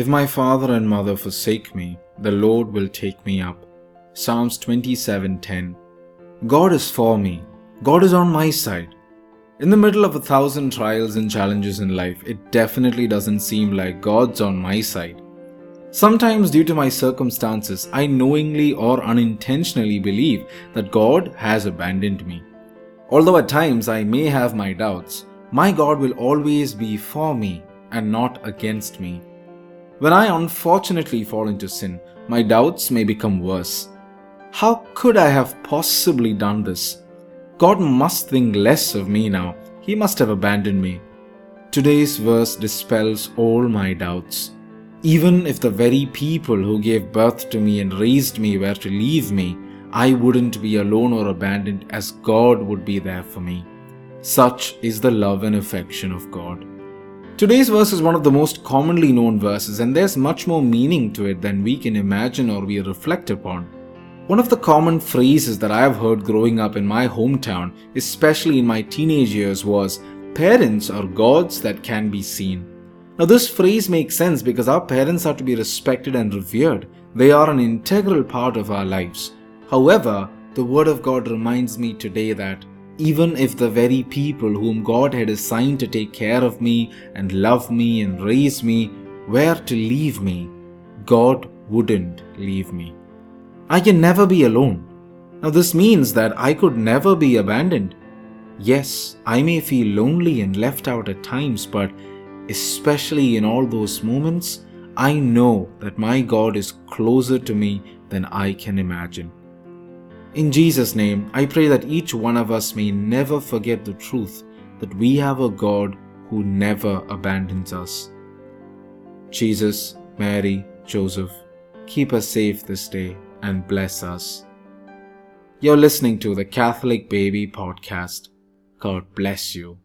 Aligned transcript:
If 0.00 0.06
my 0.06 0.26
father 0.28 0.74
and 0.74 0.88
mother 0.88 1.16
forsake 1.16 1.74
me, 1.74 1.98
the 2.20 2.30
Lord 2.30 2.72
will 2.72 2.86
take 2.86 3.24
me 3.26 3.40
up. 3.42 3.66
Psalms 4.12 4.56
27:10. 4.56 5.74
God 6.46 6.72
is 6.72 6.88
for 6.88 7.18
me. 7.18 7.42
God 7.82 8.04
is 8.04 8.14
on 8.14 8.30
my 8.30 8.48
side. 8.48 8.94
In 9.58 9.70
the 9.70 9.82
middle 9.84 10.04
of 10.04 10.14
a 10.14 10.20
thousand 10.28 10.70
trials 10.72 11.16
and 11.16 11.28
challenges 11.28 11.80
in 11.80 11.96
life, 11.96 12.22
it 12.24 12.52
definitely 12.52 13.08
doesn't 13.08 13.40
seem 13.40 13.72
like 13.72 14.00
God's 14.00 14.40
on 14.40 14.56
my 14.68 14.80
side. 14.80 15.20
Sometimes, 15.90 16.52
due 16.52 16.66
to 16.68 16.80
my 16.80 16.88
circumstances, 16.88 17.88
I 17.92 18.06
knowingly 18.06 18.72
or 18.74 19.02
unintentionally 19.02 19.98
believe 19.98 20.44
that 20.74 20.92
God 20.92 21.32
has 21.36 21.66
abandoned 21.66 22.24
me. 22.24 22.38
Although 23.10 23.38
at 23.38 23.48
times 23.48 23.88
I 23.88 24.04
may 24.04 24.26
have 24.26 24.54
my 24.54 24.74
doubts, 24.84 25.24
my 25.50 25.72
God 25.72 25.98
will 25.98 26.12
always 26.28 26.72
be 26.84 26.96
for 26.96 27.34
me 27.34 27.64
and 27.90 28.12
not 28.12 28.38
against 28.46 29.00
me. 29.00 29.22
When 30.00 30.12
I 30.12 30.26
unfortunately 30.26 31.24
fall 31.24 31.48
into 31.48 31.68
sin, 31.68 32.00
my 32.28 32.40
doubts 32.40 32.90
may 32.90 33.02
become 33.02 33.40
worse. 33.40 33.88
How 34.52 34.86
could 34.94 35.16
I 35.16 35.28
have 35.28 35.60
possibly 35.64 36.32
done 36.32 36.62
this? 36.62 37.02
God 37.58 37.80
must 37.80 38.28
think 38.28 38.54
less 38.54 38.94
of 38.94 39.08
me 39.08 39.28
now. 39.28 39.56
He 39.80 39.96
must 39.96 40.18
have 40.20 40.28
abandoned 40.28 40.80
me. 40.80 41.00
Today's 41.72 42.16
verse 42.16 42.54
dispels 42.54 43.30
all 43.36 43.68
my 43.68 43.92
doubts. 43.92 44.52
Even 45.02 45.48
if 45.48 45.58
the 45.58 45.70
very 45.70 46.06
people 46.06 46.56
who 46.56 46.80
gave 46.80 47.10
birth 47.10 47.50
to 47.50 47.58
me 47.58 47.80
and 47.80 47.92
raised 47.94 48.38
me 48.38 48.56
were 48.56 48.74
to 48.74 48.88
leave 48.88 49.32
me, 49.32 49.58
I 49.90 50.12
wouldn't 50.12 50.62
be 50.62 50.76
alone 50.76 51.12
or 51.12 51.26
abandoned 51.26 51.86
as 51.90 52.12
God 52.12 52.62
would 52.62 52.84
be 52.84 53.00
there 53.00 53.24
for 53.24 53.40
me. 53.40 53.64
Such 54.20 54.76
is 54.80 55.00
the 55.00 55.10
love 55.10 55.42
and 55.42 55.56
affection 55.56 56.12
of 56.12 56.30
God. 56.30 56.64
Today's 57.38 57.68
verse 57.68 57.92
is 57.92 58.02
one 58.02 58.16
of 58.16 58.24
the 58.24 58.32
most 58.32 58.64
commonly 58.64 59.12
known 59.12 59.38
verses, 59.38 59.78
and 59.78 59.94
there's 59.94 60.16
much 60.16 60.48
more 60.48 60.60
meaning 60.60 61.12
to 61.12 61.26
it 61.26 61.40
than 61.40 61.62
we 61.62 61.76
can 61.76 61.94
imagine 61.94 62.50
or 62.50 62.64
we 62.64 62.80
reflect 62.80 63.30
upon. 63.30 63.62
One 64.26 64.40
of 64.40 64.48
the 64.48 64.56
common 64.56 64.98
phrases 64.98 65.56
that 65.60 65.70
I 65.70 65.82
have 65.82 65.94
heard 65.94 66.24
growing 66.24 66.58
up 66.58 66.74
in 66.74 66.84
my 66.84 67.06
hometown, 67.06 67.72
especially 67.94 68.58
in 68.58 68.66
my 68.66 68.82
teenage 68.82 69.32
years, 69.32 69.64
was 69.64 70.00
Parents 70.34 70.90
are 70.90 71.06
gods 71.06 71.60
that 71.60 71.84
can 71.84 72.10
be 72.10 72.24
seen. 72.24 72.66
Now, 73.20 73.24
this 73.24 73.48
phrase 73.48 73.88
makes 73.88 74.16
sense 74.16 74.42
because 74.42 74.66
our 74.68 74.84
parents 74.84 75.24
are 75.24 75.34
to 75.34 75.44
be 75.44 75.54
respected 75.54 76.16
and 76.16 76.34
revered. 76.34 76.88
They 77.14 77.30
are 77.30 77.48
an 77.48 77.60
integral 77.60 78.24
part 78.24 78.56
of 78.56 78.72
our 78.72 78.84
lives. 78.84 79.34
However, 79.70 80.28
the 80.54 80.64
Word 80.64 80.88
of 80.88 81.02
God 81.02 81.28
reminds 81.28 81.78
me 81.78 81.94
today 81.94 82.32
that 82.32 82.64
even 82.98 83.36
if 83.36 83.56
the 83.56 83.70
very 83.70 84.02
people 84.02 84.50
whom 84.50 84.82
God 84.82 85.14
had 85.14 85.30
assigned 85.30 85.78
to 85.80 85.86
take 85.86 86.12
care 86.12 86.42
of 86.42 86.60
me 86.60 86.92
and 87.14 87.32
love 87.32 87.70
me 87.70 88.02
and 88.02 88.22
raise 88.22 88.62
me 88.62 88.90
were 89.28 89.54
to 89.54 89.74
leave 89.74 90.20
me, 90.20 90.50
God 91.06 91.48
wouldn't 91.68 92.22
leave 92.36 92.72
me. 92.72 92.94
I 93.70 93.80
can 93.80 94.00
never 94.00 94.26
be 94.26 94.44
alone. 94.44 94.84
Now, 95.42 95.50
this 95.50 95.74
means 95.74 96.12
that 96.14 96.36
I 96.36 96.54
could 96.54 96.76
never 96.76 97.14
be 97.14 97.36
abandoned. 97.36 97.94
Yes, 98.58 99.16
I 99.24 99.42
may 99.42 99.60
feel 99.60 99.86
lonely 100.02 100.40
and 100.40 100.56
left 100.56 100.88
out 100.88 101.08
at 101.08 101.22
times, 101.22 101.66
but 101.66 101.92
especially 102.48 103.36
in 103.36 103.44
all 103.44 103.64
those 103.64 104.02
moments, 104.02 104.64
I 104.96 105.12
know 105.12 105.68
that 105.78 105.98
my 105.98 106.20
God 106.20 106.56
is 106.56 106.72
closer 106.88 107.38
to 107.38 107.54
me 107.54 107.80
than 108.08 108.24
I 108.24 108.54
can 108.54 108.80
imagine. 108.80 109.30
In 110.34 110.52
Jesus' 110.52 110.94
name, 110.94 111.30
I 111.32 111.46
pray 111.46 111.68
that 111.68 111.86
each 111.86 112.12
one 112.12 112.36
of 112.36 112.50
us 112.50 112.74
may 112.74 112.90
never 112.90 113.40
forget 113.40 113.84
the 113.84 113.94
truth 113.94 114.44
that 114.78 114.94
we 114.96 115.16
have 115.16 115.40
a 115.40 115.48
God 115.48 115.96
who 116.28 116.44
never 116.44 117.02
abandons 117.08 117.72
us. 117.72 118.10
Jesus, 119.30 119.96
Mary, 120.18 120.64
Joseph, 120.84 121.32
keep 121.86 122.12
us 122.12 122.28
safe 122.28 122.64
this 122.64 122.88
day 122.88 123.16
and 123.42 123.66
bless 123.66 124.02
us. 124.02 124.44
You're 125.60 125.76
listening 125.76 126.18
to 126.20 126.34
the 126.34 126.44
Catholic 126.44 127.08
Baby 127.08 127.46
Podcast. 127.46 128.28
God 128.78 129.12
bless 129.14 129.54
you. 129.54 129.78